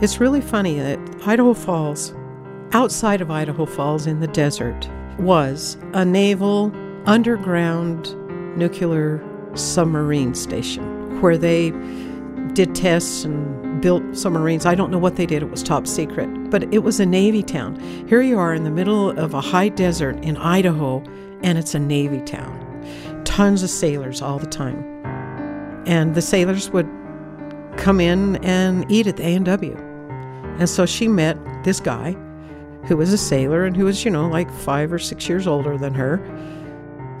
It's 0.00 0.20
really 0.20 0.40
funny 0.40 0.78
that 0.78 1.00
Idaho 1.26 1.54
Falls, 1.54 2.14
outside 2.70 3.20
of 3.20 3.32
Idaho 3.32 3.66
Falls 3.66 4.06
in 4.06 4.20
the 4.20 4.28
desert, 4.28 4.88
was 5.18 5.76
a 5.92 6.04
naval 6.04 6.72
underground 7.04 8.14
nuclear 8.56 9.20
submarine 9.54 10.36
station 10.36 11.20
where 11.20 11.36
they 11.36 11.72
did 12.52 12.76
tests 12.76 13.24
and 13.24 13.82
built 13.82 14.16
submarines. 14.16 14.66
I 14.66 14.76
don't 14.76 14.92
know 14.92 14.98
what 14.98 15.16
they 15.16 15.26
did, 15.26 15.42
it 15.42 15.50
was 15.50 15.64
top 15.64 15.84
secret, 15.84 16.28
but 16.48 16.72
it 16.72 16.84
was 16.84 17.00
a 17.00 17.06
Navy 17.06 17.42
town. 17.42 17.74
Here 18.08 18.22
you 18.22 18.38
are 18.38 18.54
in 18.54 18.62
the 18.62 18.70
middle 18.70 19.10
of 19.18 19.34
a 19.34 19.40
high 19.40 19.68
desert 19.68 20.16
in 20.22 20.36
Idaho, 20.36 21.02
and 21.42 21.58
it's 21.58 21.74
a 21.74 21.80
Navy 21.80 22.20
town. 22.20 23.24
Tons 23.24 23.64
of 23.64 23.70
sailors 23.70 24.22
all 24.22 24.38
the 24.38 24.46
time. 24.46 24.78
And 25.88 26.14
the 26.14 26.22
sailors 26.22 26.70
would 26.70 26.88
come 27.76 28.00
in 28.00 28.36
and 28.44 28.88
eat 28.88 29.08
at 29.08 29.16
the 29.16 29.26
A&W. 29.26 29.87
And 30.58 30.68
so 30.68 30.86
she 30.86 31.08
met 31.08 31.38
this 31.64 31.80
guy 31.80 32.16
who 32.84 32.96
was 32.96 33.12
a 33.12 33.18
sailor 33.18 33.64
and 33.64 33.76
who 33.76 33.84
was, 33.84 34.04
you 34.04 34.10
know, 34.10 34.28
like 34.28 34.50
five 34.50 34.92
or 34.92 34.98
six 34.98 35.28
years 35.28 35.46
older 35.46 35.76
than 35.76 35.94
her. 35.94 36.16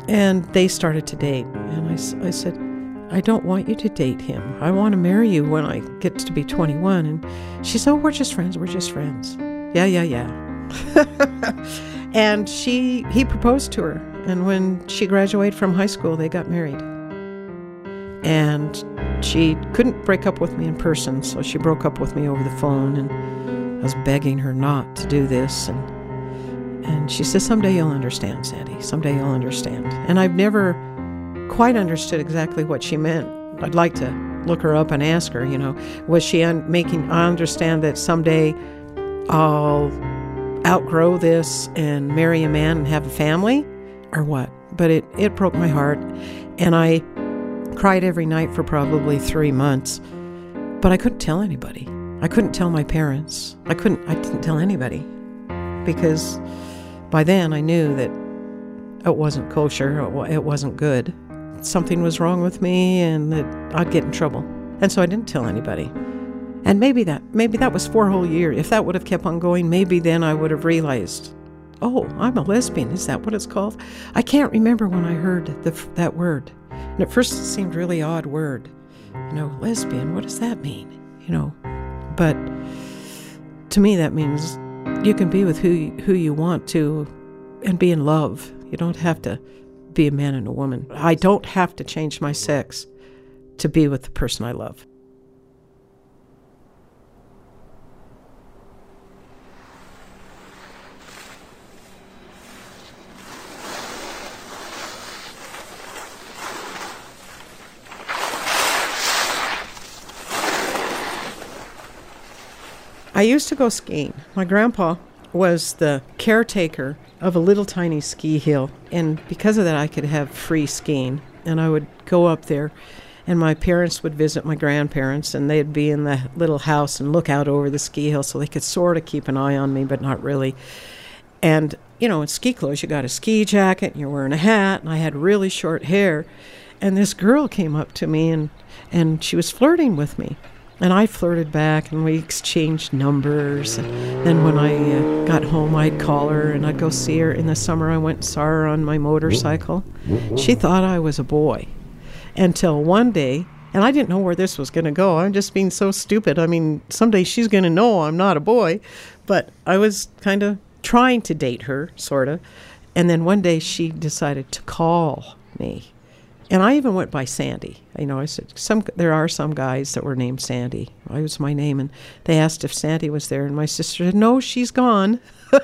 And 0.08 0.44
they 0.54 0.66
started 0.66 1.06
to 1.08 1.16
date. 1.16 1.46
And 1.46 1.88
I, 1.88 2.26
I 2.26 2.30
said, 2.30 2.58
I 3.10 3.20
don't 3.20 3.44
want 3.44 3.68
you 3.68 3.74
to 3.74 3.88
date 3.88 4.20
him. 4.20 4.42
I 4.62 4.70
want 4.70 4.92
to 4.92 4.96
marry 4.96 5.28
you 5.28 5.44
when 5.44 5.64
I 5.64 5.80
get 6.00 6.18
to 6.18 6.32
be 6.32 6.44
21. 6.44 7.06
And 7.06 7.66
she 7.66 7.78
said, 7.78 7.92
Oh, 7.92 7.96
we're 7.96 8.12
just 8.12 8.34
friends. 8.34 8.58
We're 8.58 8.66
just 8.66 8.90
friends. 8.90 9.36
Yeah, 9.74 9.84
yeah, 9.84 10.02
yeah. 10.02 10.28
and 12.14 12.48
she, 12.48 13.04
he 13.10 13.24
proposed 13.24 13.72
to 13.72 13.82
her. 13.82 14.24
And 14.26 14.46
when 14.46 14.86
she 14.88 15.06
graduated 15.06 15.58
from 15.58 15.74
high 15.74 15.86
school, 15.86 16.16
they 16.16 16.28
got 16.28 16.48
married. 16.50 16.80
And 18.24 18.76
she 19.24 19.56
couldn't 19.72 20.04
break 20.04 20.26
up 20.26 20.40
with 20.40 20.56
me 20.56 20.66
in 20.66 20.76
person, 20.76 21.22
so 21.22 21.42
she 21.42 21.58
broke 21.58 21.84
up 21.84 21.98
with 21.98 22.16
me 22.16 22.28
over 22.28 22.42
the 22.42 22.56
phone, 22.58 22.96
and 22.96 23.10
I 23.80 23.82
was 23.82 23.94
begging 24.04 24.38
her 24.38 24.52
not 24.52 24.96
to 24.96 25.06
do 25.06 25.26
this. 25.26 25.68
And, 25.68 26.84
and 26.84 27.10
she 27.10 27.24
says, 27.24 27.44
Someday 27.44 27.74
you'll 27.74 27.90
understand, 27.90 28.46
Sandy. 28.46 28.80
Someday 28.80 29.16
you'll 29.16 29.30
understand. 29.30 29.86
And 30.08 30.18
I've 30.18 30.34
never 30.34 30.74
quite 31.50 31.76
understood 31.76 32.20
exactly 32.20 32.64
what 32.64 32.82
she 32.82 32.96
meant. 32.96 33.28
I'd 33.62 33.74
like 33.74 33.94
to 33.96 34.10
look 34.46 34.62
her 34.62 34.74
up 34.74 34.90
and 34.90 35.02
ask 35.02 35.32
her, 35.32 35.44
you 35.44 35.58
know, 35.58 35.76
was 36.06 36.22
she 36.22 36.42
un- 36.42 36.68
making, 36.70 37.10
I 37.10 37.26
understand 37.26 37.82
that 37.84 37.98
someday 37.98 38.54
I'll 39.28 39.90
outgrow 40.66 41.18
this 41.18 41.68
and 41.76 42.08
marry 42.08 42.42
a 42.42 42.48
man 42.48 42.78
and 42.78 42.86
have 42.88 43.06
a 43.06 43.10
family, 43.10 43.64
or 44.12 44.24
what? 44.24 44.50
But 44.76 44.90
it, 44.90 45.04
it 45.18 45.34
broke 45.34 45.54
my 45.54 45.68
heart. 45.68 45.98
And 46.58 46.74
I 46.74 47.02
cried 47.78 48.02
every 48.02 48.26
night 48.26 48.52
for 48.52 48.64
probably 48.64 49.20
three 49.20 49.52
months, 49.52 50.00
but 50.80 50.90
I 50.90 50.96
couldn't 50.96 51.20
tell 51.20 51.40
anybody. 51.40 51.86
I 52.20 52.26
couldn't 52.26 52.52
tell 52.52 52.70
my 52.70 52.82
parents. 52.82 53.56
I 53.66 53.74
couldn't, 53.74 54.04
I 54.08 54.16
didn't 54.16 54.42
tell 54.42 54.58
anybody 54.58 55.06
because 55.84 56.40
by 57.10 57.22
then 57.22 57.52
I 57.52 57.60
knew 57.60 57.94
that 57.94 58.10
it 59.06 59.16
wasn't 59.16 59.48
kosher, 59.52 60.00
it 60.28 60.42
wasn't 60.42 60.76
good. 60.76 61.14
Something 61.60 62.02
was 62.02 62.18
wrong 62.18 62.40
with 62.40 62.60
me 62.60 63.00
and 63.00 63.32
that 63.32 63.46
I'd 63.76 63.92
get 63.92 64.02
in 64.02 64.10
trouble. 64.10 64.40
And 64.80 64.90
so 64.90 65.00
I 65.00 65.06
didn't 65.06 65.28
tell 65.28 65.46
anybody. 65.46 65.84
And 66.64 66.80
maybe 66.80 67.04
that 67.04 67.22
maybe 67.32 67.58
that 67.58 67.72
was 67.72 67.86
four 67.86 68.10
whole 68.10 68.26
years. 68.26 68.58
If 68.58 68.70
that 68.70 68.84
would 68.84 68.96
have 68.96 69.04
kept 69.04 69.24
on 69.24 69.38
going, 69.38 69.70
maybe 69.70 70.00
then 70.00 70.24
I 70.24 70.34
would 70.34 70.50
have 70.50 70.64
realized, 70.64 71.32
oh, 71.82 72.04
I'm 72.18 72.36
a 72.36 72.42
lesbian. 72.42 72.90
Is 72.90 73.06
that 73.06 73.22
what 73.22 73.34
it's 73.34 73.46
called? 73.46 73.80
I 74.14 74.22
can't 74.22 74.52
remember 74.52 74.88
when 74.88 75.04
I 75.04 75.14
heard 75.14 75.46
the, 75.62 75.70
that 75.94 76.14
word. 76.14 76.50
And 76.70 77.02
at 77.02 77.12
first 77.12 77.32
it 77.32 77.44
seemed 77.44 77.74
really 77.74 78.02
odd 78.02 78.26
word. 78.26 78.68
You 79.14 79.32
know, 79.32 79.58
lesbian, 79.60 80.14
what 80.14 80.24
does 80.24 80.40
that 80.40 80.60
mean? 80.60 80.92
You 81.20 81.32
know, 81.32 81.54
but 82.16 82.36
to 83.70 83.80
me 83.80 83.96
that 83.96 84.12
means 84.12 84.58
you 85.06 85.14
can 85.14 85.30
be 85.30 85.44
with 85.44 85.58
who 85.58 85.90
who 86.04 86.14
you 86.14 86.32
want 86.34 86.66
to 86.68 87.06
and 87.64 87.78
be 87.78 87.90
in 87.90 88.04
love. 88.04 88.50
You 88.70 88.76
don't 88.76 88.96
have 88.96 89.22
to 89.22 89.40
be 89.92 90.06
a 90.06 90.12
man 90.12 90.34
and 90.34 90.46
a 90.46 90.52
woman. 90.52 90.86
I 90.92 91.14
don't 91.14 91.46
have 91.46 91.74
to 91.76 91.84
change 91.84 92.20
my 92.20 92.32
sex 92.32 92.86
to 93.58 93.68
be 93.68 93.88
with 93.88 94.02
the 94.02 94.10
person 94.10 94.44
I 94.44 94.52
love. 94.52 94.86
I 113.18 113.22
used 113.22 113.48
to 113.48 113.56
go 113.56 113.68
skiing. 113.68 114.14
My 114.36 114.44
grandpa 114.44 114.94
was 115.32 115.72
the 115.72 116.02
caretaker 116.18 116.96
of 117.20 117.34
a 117.34 117.40
little 117.40 117.64
tiny 117.64 118.00
ski 118.00 118.38
hill, 118.38 118.70
and 118.92 119.20
because 119.26 119.58
of 119.58 119.64
that, 119.64 119.74
I 119.74 119.88
could 119.88 120.04
have 120.04 120.30
free 120.30 120.66
skiing. 120.66 121.20
And 121.44 121.60
I 121.60 121.68
would 121.68 121.88
go 122.04 122.26
up 122.26 122.44
there, 122.44 122.70
and 123.26 123.36
my 123.36 123.54
parents 123.54 124.04
would 124.04 124.14
visit 124.14 124.44
my 124.44 124.54
grandparents, 124.54 125.34
and 125.34 125.50
they'd 125.50 125.72
be 125.72 125.90
in 125.90 126.04
the 126.04 126.30
little 126.36 126.60
house 126.60 127.00
and 127.00 127.12
look 127.12 127.28
out 127.28 127.48
over 127.48 127.68
the 127.68 127.80
ski 127.80 128.08
hill 128.08 128.22
so 128.22 128.38
they 128.38 128.46
could 128.46 128.62
sort 128.62 128.96
of 128.96 129.04
keep 129.04 129.26
an 129.26 129.36
eye 129.36 129.56
on 129.56 129.74
me, 129.74 129.84
but 129.84 130.00
not 130.00 130.22
really. 130.22 130.54
And, 131.42 131.74
you 131.98 132.06
know, 132.06 132.22
in 132.22 132.28
ski 132.28 132.52
clothes, 132.52 132.84
you 132.84 132.88
got 132.88 133.04
a 133.04 133.08
ski 133.08 133.44
jacket, 133.44 133.94
and 133.94 134.00
you're 134.00 134.10
wearing 134.10 134.32
a 134.32 134.36
hat, 134.36 134.82
and 134.82 134.90
I 134.90 134.98
had 134.98 135.16
really 135.16 135.48
short 135.48 135.86
hair. 135.86 136.24
And 136.80 136.96
this 136.96 137.14
girl 137.14 137.48
came 137.48 137.74
up 137.74 137.90
to 137.94 138.06
me, 138.06 138.30
and, 138.30 138.50
and 138.92 139.24
she 139.24 139.34
was 139.34 139.50
flirting 139.50 139.96
with 139.96 140.20
me. 140.20 140.36
And 140.80 140.92
I 140.92 141.06
flirted 141.06 141.50
back 141.50 141.90
and 141.90 142.04
we 142.04 142.16
exchanged 142.16 142.92
numbers. 142.92 143.78
And 143.78 143.90
then 144.24 144.44
when 144.44 144.56
I 144.56 144.74
uh, 144.74 145.24
got 145.26 145.42
home, 145.42 145.74
I'd 145.74 145.98
call 145.98 146.28
her 146.28 146.52
and 146.52 146.64
I'd 146.64 146.78
go 146.78 146.88
see 146.88 147.18
her. 147.18 147.32
In 147.32 147.46
the 147.46 147.56
summer, 147.56 147.90
I 147.90 147.98
went 147.98 148.18
and 148.18 148.24
saw 148.24 148.44
her 148.44 148.66
on 148.66 148.84
my 148.84 148.96
motorcycle. 148.96 149.82
She 150.36 150.54
thought 150.54 150.84
I 150.84 151.00
was 151.00 151.18
a 151.18 151.24
boy 151.24 151.66
until 152.36 152.82
one 152.82 153.10
day, 153.10 153.44
and 153.74 153.82
I 153.82 153.90
didn't 153.90 154.08
know 154.08 154.18
where 154.18 154.36
this 154.36 154.56
was 154.56 154.70
going 154.70 154.84
to 154.84 154.92
go. 154.92 155.18
I'm 155.18 155.32
just 155.32 155.52
being 155.52 155.70
so 155.70 155.90
stupid. 155.90 156.38
I 156.38 156.46
mean, 156.46 156.80
someday 156.88 157.24
she's 157.24 157.48
going 157.48 157.64
to 157.64 157.70
know 157.70 158.02
I'm 158.02 158.16
not 158.16 158.36
a 158.36 158.40
boy. 158.40 158.80
But 159.26 159.50
I 159.66 159.76
was 159.76 160.08
kind 160.20 160.42
of 160.42 160.58
trying 160.82 161.22
to 161.22 161.34
date 161.34 161.62
her, 161.62 161.90
sort 161.96 162.28
of. 162.28 162.40
And 162.94 163.10
then 163.10 163.24
one 163.24 163.42
day 163.42 163.58
she 163.58 163.90
decided 163.90 164.50
to 164.52 164.62
call 164.62 165.36
me 165.58 165.92
and 166.50 166.62
I 166.62 166.76
even 166.76 166.94
went 166.94 167.10
by 167.10 167.24
Sandy. 167.24 167.78
You 167.98 168.06
know, 168.06 168.18
I 168.18 168.24
said 168.24 168.52
some 168.54 168.84
there 168.96 169.12
are 169.12 169.28
some 169.28 169.54
guys 169.54 169.94
that 169.94 170.04
were 170.04 170.16
named 170.16 170.40
Sandy. 170.40 170.90
I 171.08 171.20
was 171.20 171.40
my 171.40 171.52
name, 171.52 171.80
and 171.80 171.90
they 172.24 172.38
asked 172.38 172.64
if 172.64 172.72
Sandy 172.72 173.10
was 173.10 173.28
there, 173.28 173.46
and 173.46 173.54
my 173.54 173.66
sister 173.66 174.04
said, 174.04 174.14
"No, 174.14 174.40
she's 174.40 174.70
gone." 174.70 175.20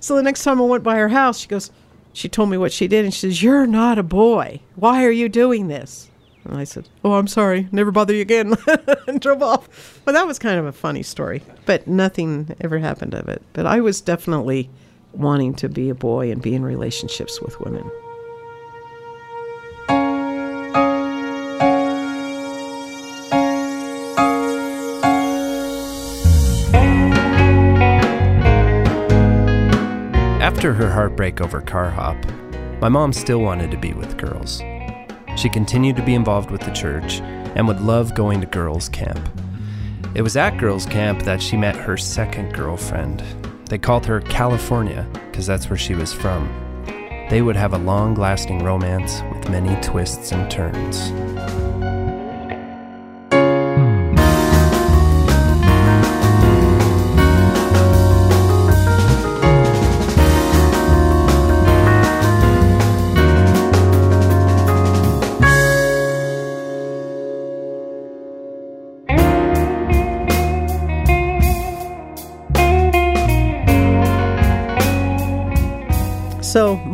so 0.00 0.16
the 0.16 0.22
next 0.22 0.44
time 0.44 0.60
I 0.60 0.64
went 0.64 0.84
by 0.84 0.96
her 0.96 1.08
house, 1.08 1.38
she 1.38 1.48
goes, 1.48 1.70
she 2.14 2.28
told 2.28 2.48
me 2.48 2.56
what 2.56 2.72
she 2.72 2.86
did, 2.86 3.04
and 3.04 3.12
she 3.12 3.20
says, 3.20 3.42
"You're 3.42 3.66
not 3.66 3.98
a 3.98 4.02
boy. 4.04 4.60
Why 4.76 5.04
are 5.04 5.10
you 5.10 5.28
doing 5.28 5.66
this?" 5.66 6.08
And 6.44 6.56
I 6.56 6.64
said, 6.64 6.88
"Oh, 7.04 7.14
I'm 7.14 7.26
sorry. 7.26 7.68
Never 7.72 7.90
bother 7.90 8.14
you 8.14 8.22
again," 8.22 8.54
and 9.08 9.20
drove 9.20 9.42
off. 9.42 10.00
Well, 10.04 10.14
that 10.14 10.26
was 10.26 10.38
kind 10.38 10.58
of 10.58 10.64
a 10.64 10.72
funny 10.72 11.02
story, 11.02 11.42
but 11.66 11.88
nothing 11.88 12.54
ever 12.60 12.78
happened 12.78 13.14
of 13.14 13.28
it. 13.28 13.42
But 13.52 13.66
I 13.66 13.80
was 13.80 14.00
definitely 14.00 14.70
wanting 15.12 15.54
to 15.54 15.68
be 15.68 15.90
a 15.90 15.94
boy 15.94 16.30
and 16.30 16.40
be 16.40 16.54
in 16.54 16.64
relationships 16.64 17.40
with 17.40 17.60
women. 17.60 17.90
After 30.64 30.82
her 30.82 30.90
heartbreak 30.90 31.42
over 31.42 31.60
car 31.60 31.90
hop, 31.90 32.16
my 32.80 32.88
mom 32.88 33.12
still 33.12 33.40
wanted 33.40 33.70
to 33.70 33.76
be 33.76 33.92
with 33.92 34.16
girls. 34.16 34.62
She 35.36 35.50
continued 35.50 35.94
to 35.96 36.02
be 36.02 36.14
involved 36.14 36.50
with 36.50 36.62
the 36.62 36.70
church 36.70 37.20
and 37.20 37.68
would 37.68 37.82
love 37.82 38.14
going 38.14 38.40
to 38.40 38.46
girls' 38.46 38.88
camp. 38.88 39.20
It 40.14 40.22
was 40.22 40.38
at 40.38 40.56
girls' 40.56 40.86
camp 40.86 41.20
that 41.24 41.42
she 41.42 41.58
met 41.58 41.76
her 41.76 41.98
second 41.98 42.54
girlfriend. 42.54 43.22
They 43.68 43.76
called 43.76 44.06
her 44.06 44.22
California 44.22 45.06
because 45.30 45.46
that's 45.46 45.68
where 45.68 45.76
she 45.76 45.94
was 45.94 46.14
from. 46.14 46.48
They 47.28 47.42
would 47.42 47.56
have 47.56 47.74
a 47.74 47.78
long 47.78 48.14
lasting 48.14 48.64
romance 48.64 49.20
with 49.34 49.50
many 49.50 49.78
twists 49.82 50.32
and 50.32 50.50
turns. 50.50 51.10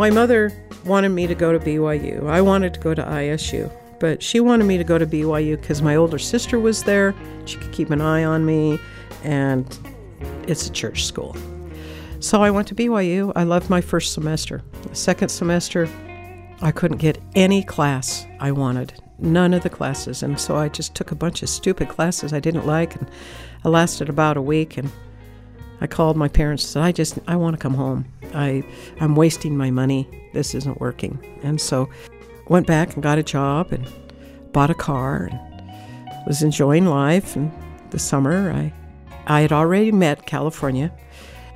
My 0.00 0.08
mother 0.08 0.50
wanted 0.86 1.10
me 1.10 1.26
to 1.26 1.34
go 1.34 1.52
to 1.52 1.58
BYU. 1.58 2.26
I 2.26 2.40
wanted 2.40 2.72
to 2.72 2.80
go 2.80 2.94
to 2.94 3.02
ISU, 3.02 3.70
but 3.98 4.22
she 4.22 4.40
wanted 4.40 4.64
me 4.64 4.78
to 4.78 4.82
go 4.82 4.96
to 4.96 5.06
BYU 5.06 5.60
because 5.60 5.82
my 5.82 5.94
older 5.94 6.18
sister 6.18 6.58
was 6.58 6.84
there. 6.84 7.14
She 7.44 7.58
could 7.58 7.70
keep 7.70 7.90
an 7.90 8.00
eye 8.00 8.24
on 8.24 8.46
me, 8.46 8.80
and 9.24 9.66
it's 10.48 10.66
a 10.66 10.72
church 10.72 11.04
school. 11.04 11.36
So 12.18 12.42
I 12.42 12.50
went 12.50 12.66
to 12.68 12.74
BYU. 12.74 13.30
I 13.36 13.42
loved 13.42 13.68
my 13.68 13.82
first 13.82 14.14
semester. 14.14 14.62
The 14.88 14.94
second 14.94 15.28
semester, 15.28 15.86
I 16.62 16.72
couldn't 16.72 16.96
get 16.96 17.18
any 17.34 17.62
class 17.62 18.26
I 18.40 18.52
wanted, 18.52 18.94
none 19.18 19.52
of 19.52 19.62
the 19.62 19.68
classes. 19.68 20.22
And 20.22 20.40
so 20.40 20.56
I 20.56 20.70
just 20.70 20.94
took 20.94 21.10
a 21.10 21.14
bunch 21.14 21.42
of 21.42 21.50
stupid 21.50 21.90
classes 21.90 22.32
I 22.32 22.40
didn't 22.40 22.66
like, 22.66 22.96
and 22.96 23.06
I 23.66 23.68
lasted 23.68 24.08
about 24.08 24.38
a 24.38 24.42
week. 24.42 24.78
And 24.78 24.90
I 25.80 25.86
called 25.86 26.16
my 26.16 26.28
parents 26.28 26.62
and 26.64 26.70
said, 26.70 26.82
I 26.82 26.92
just, 26.92 27.18
I 27.26 27.36
want 27.36 27.56
to 27.56 27.62
come 27.62 27.74
home. 27.74 28.04
I, 28.34 28.62
I'm 29.00 29.16
wasting 29.16 29.56
my 29.56 29.70
money. 29.70 30.08
This 30.34 30.54
isn't 30.54 30.80
working. 30.80 31.18
And 31.42 31.60
so 31.60 31.88
went 32.48 32.66
back 32.66 32.94
and 32.94 33.02
got 33.02 33.18
a 33.18 33.22
job 33.22 33.72
and 33.72 33.86
bought 34.52 34.70
a 34.70 34.74
car 34.74 35.30
and 35.30 36.26
was 36.26 36.42
enjoying 36.42 36.86
life. 36.86 37.34
And 37.34 37.50
the 37.90 37.98
summer, 37.98 38.50
I, 38.50 38.72
I 39.26 39.40
had 39.40 39.52
already 39.52 39.90
met 39.90 40.26
California. 40.26 40.92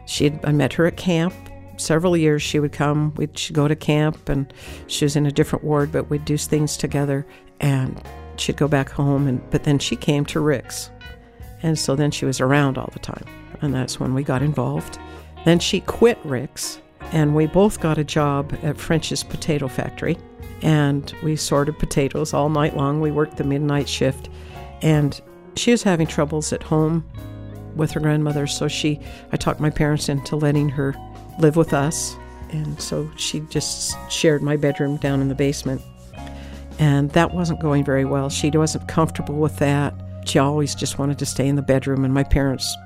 She 0.07 0.25
had, 0.25 0.41
I 0.45 0.53
met 0.53 0.73
her 0.75 0.87
at 0.87 0.97
camp. 0.97 1.35
Several 1.77 2.17
years 2.17 2.41
she 2.41 2.61
would 2.61 2.73
come. 2.73 3.13
We'd 3.17 3.37
she'd 3.37 3.55
go 3.55 3.67
to 3.67 3.75
camp, 3.75 4.29
and 4.29 4.53
she 4.87 5.05
was 5.05 5.17
in 5.17 5.27
a 5.27 5.33
different 5.33 5.65
ward, 5.65 5.91
but 5.91 6.09
we'd 6.09 6.25
do 6.25 6.37
things 6.37 6.77
together. 6.77 7.27
And 7.59 8.01
she'd 8.37 8.57
go 8.57 8.69
back 8.69 8.91
home, 8.91 9.27
and 9.27 9.41
but 9.51 9.65
then 9.65 9.81
she 9.81 9.97
came 9.97 10.25
to 10.27 10.39
Ricks, 10.39 10.89
and 11.65 11.77
so 11.77 11.97
then 11.97 12.13
she 12.13 12.27
was 12.27 12.41
around 12.41 12.79
all 12.79 12.91
the 12.93 13.01
time 13.01 13.27
and 13.65 13.75
that's 13.75 13.99
when 13.99 14.15
we 14.15 14.23
got 14.23 14.43
involved. 14.43 14.99
Then 15.45 15.59
she 15.59 15.81
quit 15.81 16.19
Ricks, 16.25 16.81
and 17.13 17.35
we 17.35 17.47
both 17.47 17.81
got 17.81 17.99
a 17.99 18.05
job 18.05 18.57
at 18.63 18.79
French's 18.79 19.23
Potato 19.23 19.69
Factory, 19.69 20.17
and 20.63 21.13
we 21.23 21.37
sorted 21.37 21.79
potatoes 21.79 22.33
all 22.33 22.49
night 22.49 22.77
long. 22.77 23.01
We 23.01 23.11
worked 23.11 23.37
the 23.37 23.45
midnight 23.45 23.89
shift, 23.89 24.29
and 24.83 25.21
she 25.57 25.71
was 25.71 25.83
having 25.83 26.07
troubles 26.07 26.53
at 26.53 26.63
home 26.63 27.05
with 27.77 27.91
her 27.93 28.01
grandmother, 28.01 28.47
so 28.47 28.69
she 28.69 29.01
I 29.33 29.37
talked 29.37 29.61
my 29.61 29.71
parents 29.71 30.09
into 30.09 30.37
letting 30.37 30.69
her 30.71 30.95
live 31.39 31.57
with 31.57 31.73
us, 31.75 32.17
and 32.51 32.81
so 32.81 33.11
she 33.17 33.41
just 33.51 33.97
shared 34.11 34.43
my 34.43 34.57
bedroom 34.57 34.97
down 34.99 35.21
in 35.21 35.29
the 35.29 35.35
basement. 35.35 35.83
And 36.79 37.11
that 37.11 37.33
wasn't 37.33 37.61
going 37.61 37.85
very 37.85 38.05
well. 38.05 38.29
She 38.31 38.51
wasn't 38.51 38.89
comfortable 38.89 39.37
with 39.37 39.57
that. 39.59 39.95
She 40.25 40.39
always 40.39 40.75
just 40.75 40.99
wanted 40.99 41.19
to 41.19 41.27
stay 41.27 41.47
in 41.47 41.57
the 41.57 41.63
bedroom, 41.63 42.05
and 42.05 42.15
my 42.15 42.25
parents 42.25 42.77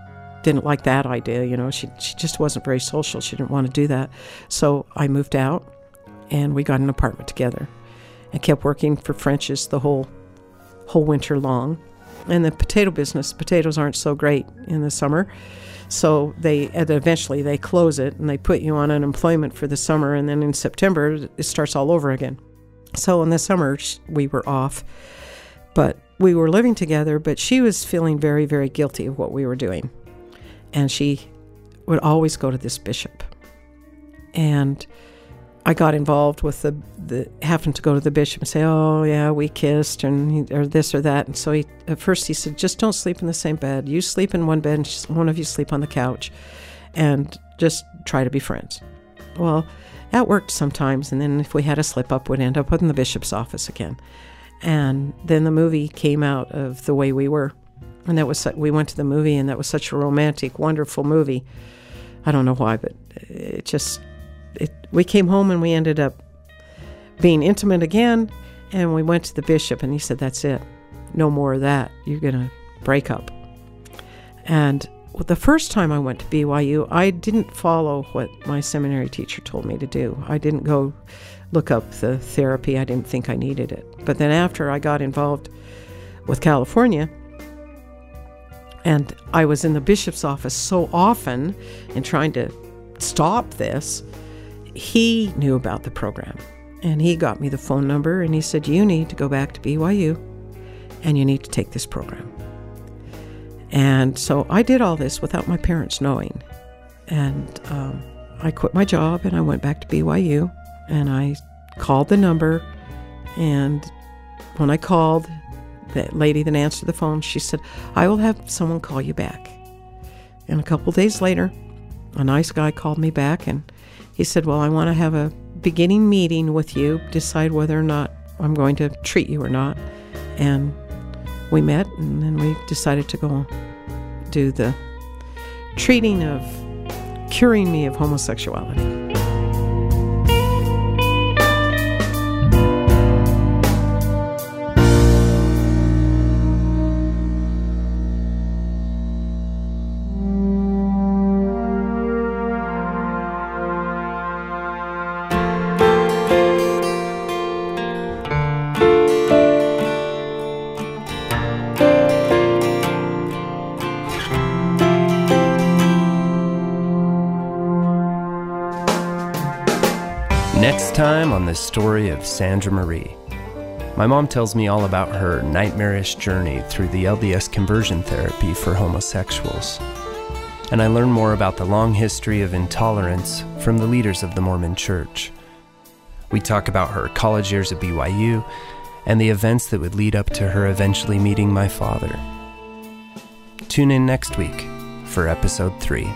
didn't 0.42 0.64
like 0.64 0.84
that 0.84 1.06
idea. 1.06 1.44
You 1.44 1.56
know, 1.56 1.70
she, 1.70 1.88
she 1.98 2.14
just 2.14 2.38
wasn't 2.38 2.64
very 2.64 2.80
social. 2.80 3.20
She 3.20 3.36
didn't 3.36 3.50
want 3.50 3.66
to 3.66 3.72
do 3.72 3.86
that. 3.88 4.10
So 4.48 4.86
I 4.96 5.08
moved 5.08 5.36
out 5.36 5.74
and 6.30 6.54
we 6.54 6.62
got 6.62 6.80
an 6.80 6.90
apartment 6.90 7.28
together 7.28 7.68
and 8.32 8.42
kept 8.42 8.64
working 8.64 8.96
for 8.96 9.14
French's 9.14 9.68
the 9.68 9.80
whole 9.80 10.08
whole 10.86 11.04
winter 11.04 11.38
long. 11.38 11.78
And 12.28 12.44
the 12.44 12.50
potato 12.50 12.90
business, 12.90 13.32
potatoes 13.32 13.78
aren't 13.78 13.96
so 13.96 14.14
great 14.14 14.46
in 14.66 14.82
the 14.82 14.90
summer. 14.90 15.28
So 15.88 16.34
they 16.38 16.64
eventually 16.74 17.42
they 17.42 17.56
close 17.56 17.98
it 17.98 18.16
and 18.16 18.28
they 18.28 18.36
put 18.36 18.60
you 18.60 18.76
on 18.76 18.90
unemployment 18.90 19.54
for 19.54 19.66
the 19.66 19.76
summer 19.76 20.14
and 20.14 20.28
then 20.28 20.42
in 20.42 20.52
September 20.52 21.28
it 21.36 21.42
starts 21.44 21.74
all 21.74 21.90
over 21.90 22.10
again. 22.10 22.38
So 22.94 23.22
in 23.22 23.30
the 23.30 23.38
summer 23.38 23.78
we 24.08 24.26
were 24.26 24.46
off. 24.48 24.84
But 25.74 25.98
we 26.18 26.34
were 26.34 26.50
living 26.50 26.74
together, 26.74 27.18
but 27.18 27.38
she 27.38 27.60
was 27.60 27.84
feeling 27.84 28.18
very, 28.18 28.44
very 28.44 28.68
guilty 28.68 29.06
of 29.06 29.18
what 29.18 29.30
we 29.30 29.46
were 29.46 29.56
doing 29.56 29.90
and 30.72 30.90
she 30.90 31.20
would 31.86 31.98
always 32.00 32.36
go 32.36 32.50
to 32.50 32.58
this 32.58 32.78
bishop. 32.78 33.22
And 34.34 34.86
I 35.66 35.74
got 35.74 35.94
involved 35.94 36.42
with 36.42 36.62
the, 36.62 36.74
the 37.06 37.30
having 37.42 37.72
to 37.74 37.82
go 37.82 37.94
to 37.94 38.00
the 38.00 38.10
bishop 38.10 38.42
and 38.42 38.48
say, 38.48 38.62
"Oh 38.62 39.02
yeah, 39.02 39.30
we 39.30 39.48
kissed," 39.48 40.04
and 40.04 40.50
or 40.52 40.66
this 40.66 40.94
or 40.94 41.00
that. 41.02 41.26
And 41.26 41.36
so 41.36 41.52
he, 41.52 41.66
at 41.86 41.98
first 41.98 42.26
he 42.26 42.34
said, 42.34 42.56
"Just 42.56 42.78
don't 42.78 42.94
sleep 42.94 43.20
in 43.20 43.26
the 43.26 43.34
same 43.34 43.56
bed. 43.56 43.88
You 43.88 44.00
sleep 44.00 44.34
in 44.34 44.46
one 44.46 44.60
bed, 44.60 44.78
and 44.78 45.16
one 45.16 45.28
of 45.28 45.36
you 45.36 45.44
sleep 45.44 45.72
on 45.72 45.80
the 45.80 45.86
couch, 45.86 46.32
and 46.94 47.36
just 47.58 47.84
try 48.06 48.24
to 48.24 48.30
be 48.30 48.38
friends." 48.38 48.80
Well, 49.38 49.66
that 50.10 50.26
worked 50.26 50.50
sometimes, 50.50 51.12
and 51.12 51.20
then 51.20 51.38
if 51.38 51.52
we 51.52 51.62
had 51.62 51.78
a 51.78 51.82
slip 51.82 52.12
up, 52.12 52.28
we'd 52.28 52.40
end 52.40 52.56
up 52.56 52.72
in 52.72 52.88
the 52.88 52.94
bishop's 52.94 53.32
office 53.32 53.68
again. 53.68 53.98
And 54.62 55.12
then 55.24 55.44
the 55.44 55.50
movie 55.50 55.88
came 55.88 56.22
out 56.22 56.50
of 56.50 56.86
the 56.86 56.94
way 56.94 57.12
we 57.12 57.28
were, 57.28 57.52
and 58.08 58.18
that 58.18 58.26
was 58.26 58.46
we 58.56 58.70
went 58.70 58.88
to 58.88 58.96
the 58.96 59.04
movie, 59.04 59.36
and 59.36 59.48
that 59.48 59.58
was 59.58 59.66
such 59.66 59.92
a 59.92 59.96
romantic, 59.96 60.58
wonderful 60.58 61.04
movie. 61.04 61.44
I 62.26 62.32
don't 62.32 62.44
know 62.44 62.54
why, 62.54 62.76
but 62.76 62.92
it 63.16 63.64
just 63.64 64.00
it. 64.54 64.70
We 64.90 65.04
came 65.04 65.28
home 65.28 65.50
and 65.50 65.62
we 65.62 65.72
ended 65.72 66.00
up 66.00 66.22
being 67.20 67.42
intimate 67.42 67.82
again, 67.82 68.30
and 68.72 68.94
we 68.94 69.02
went 69.02 69.24
to 69.24 69.34
the 69.34 69.42
bishop, 69.42 69.82
and 69.82 69.92
he 69.92 69.98
said, 69.98 70.18
"That's 70.18 70.44
it, 70.44 70.60
no 71.14 71.30
more 71.30 71.54
of 71.54 71.60
that. 71.60 71.90
You're 72.06 72.20
gonna 72.20 72.50
break 72.82 73.10
up." 73.10 73.30
And 74.46 74.88
the 75.26 75.36
first 75.36 75.70
time 75.70 75.90
I 75.92 75.98
went 75.98 76.20
to 76.20 76.26
BYU, 76.26 76.86
I 76.90 77.10
didn't 77.10 77.54
follow 77.54 78.04
what 78.12 78.30
my 78.46 78.60
seminary 78.60 79.08
teacher 79.08 79.42
told 79.42 79.64
me 79.64 79.76
to 79.78 79.86
do. 79.86 80.16
I 80.28 80.38
didn't 80.38 80.64
go 80.64 80.92
look 81.52 81.70
up 81.70 81.90
the 81.92 82.18
therapy. 82.18 82.78
I 82.78 82.84
didn't 82.84 83.06
think 83.06 83.28
I 83.28 83.34
needed 83.34 83.72
it. 83.72 83.86
But 84.04 84.18
then 84.18 84.30
after 84.30 84.70
I 84.70 84.78
got 84.78 85.02
involved 85.02 85.48
with 86.26 86.40
California, 86.40 87.08
and 88.84 89.14
I 89.32 89.44
was 89.44 89.64
in 89.64 89.74
the 89.74 89.80
bishop's 89.80 90.24
office 90.24 90.54
so 90.54 90.88
often 90.92 91.54
and 91.94 92.04
trying 92.04 92.32
to 92.32 92.50
stop 92.98 93.50
this. 93.54 94.02
He 94.74 95.32
knew 95.36 95.54
about 95.54 95.82
the 95.82 95.90
program 95.90 96.36
and 96.82 97.02
he 97.02 97.16
got 97.16 97.40
me 97.40 97.48
the 97.48 97.58
phone 97.58 97.86
number 97.86 98.22
and 98.22 98.34
he 98.34 98.40
said, 98.40 98.68
You 98.68 98.84
need 98.84 99.08
to 99.10 99.16
go 99.16 99.28
back 99.28 99.52
to 99.54 99.60
BYU 99.60 100.16
and 101.02 101.18
you 101.18 101.24
need 101.24 101.42
to 101.44 101.50
take 101.50 101.72
this 101.72 101.86
program. 101.86 102.32
And 103.70 104.18
so 104.18 104.46
I 104.48 104.62
did 104.62 104.80
all 104.80 104.96
this 104.96 105.20
without 105.20 105.46
my 105.46 105.56
parents 105.56 106.00
knowing. 106.00 106.42
And 107.08 107.60
um, 107.66 108.02
I 108.40 108.50
quit 108.50 108.74
my 108.74 108.84
job 108.84 109.22
and 109.24 109.36
I 109.36 109.40
went 109.40 109.62
back 109.62 109.80
to 109.82 109.86
BYU 109.88 110.52
and 110.88 111.10
I 111.10 111.34
called 111.78 112.08
the 112.08 112.16
number. 112.16 112.62
And 113.36 113.84
when 114.56 114.70
I 114.70 114.76
called, 114.76 115.26
the 116.06 116.16
lady 116.16 116.42
that 116.42 116.54
answered 116.54 116.86
the 116.86 116.92
phone, 116.92 117.20
she 117.20 117.38
said, 117.38 117.60
I 117.94 118.08
will 118.08 118.18
have 118.18 118.50
someone 118.50 118.80
call 118.80 119.00
you 119.00 119.14
back. 119.14 119.50
And 120.46 120.60
a 120.60 120.62
couple 120.62 120.92
days 120.92 121.20
later, 121.20 121.52
a 122.14 122.24
nice 122.24 122.50
guy 122.50 122.70
called 122.70 122.98
me 122.98 123.10
back 123.10 123.46
and 123.46 123.70
he 124.14 124.24
said, 124.24 124.46
Well, 124.46 124.60
I 124.60 124.68
want 124.68 124.88
to 124.88 124.94
have 124.94 125.14
a 125.14 125.32
beginning 125.60 126.08
meeting 126.08 126.54
with 126.54 126.76
you, 126.76 127.00
decide 127.10 127.52
whether 127.52 127.78
or 127.78 127.82
not 127.82 128.10
I'm 128.40 128.54
going 128.54 128.76
to 128.76 128.88
treat 129.02 129.28
you 129.28 129.42
or 129.42 129.48
not. 129.48 129.76
And 130.36 130.74
we 131.50 131.60
met 131.60 131.86
and 131.98 132.22
then 132.22 132.36
we 132.36 132.56
decided 132.66 133.08
to 133.10 133.16
go 133.16 133.46
do 134.30 134.52
the 134.52 134.74
treating 135.76 136.24
of 136.24 136.42
curing 137.30 137.70
me 137.70 137.86
of 137.86 137.96
homosexuality. 137.96 139.07
Sandra 172.38 172.70
Marie. 172.70 173.16
My 173.96 174.06
mom 174.06 174.28
tells 174.28 174.54
me 174.54 174.68
all 174.68 174.84
about 174.84 175.12
her 175.12 175.42
nightmarish 175.42 176.14
journey 176.14 176.62
through 176.68 176.86
the 176.90 177.06
LDS 177.06 177.50
conversion 177.50 178.00
therapy 178.00 178.54
for 178.54 178.74
homosexuals. 178.74 179.80
And 180.70 180.80
I 180.80 180.86
learn 180.86 181.10
more 181.10 181.32
about 181.32 181.56
the 181.56 181.64
long 181.64 181.92
history 181.92 182.42
of 182.42 182.54
intolerance 182.54 183.42
from 183.58 183.78
the 183.78 183.88
leaders 183.88 184.22
of 184.22 184.36
the 184.36 184.40
Mormon 184.40 184.76
Church. 184.76 185.32
We 186.30 186.38
talk 186.38 186.68
about 186.68 186.92
her 186.92 187.08
college 187.08 187.50
years 187.50 187.72
at 187.72 187.80
BYU 187.80 188.48
and 189.04 189.20
the 189.20 189.30
events 189.30 189.66
that 189.70 189.80
would 189.80 189.96
lead 189.96 190.14
up 190.14 190.30
to 190.30 190.48
her 190.48 190.68
eventually 190.68 191.18
meeting 191.18 191.52
my 191.52 191.66
father. 191.66 192.16
Tune 193.66 193.90
in 193.90 194.06
next 194.06 194.38
week 194.38 194.64
for 195.06 195.26
episode 195.26 195.76
3. 195.80 196.08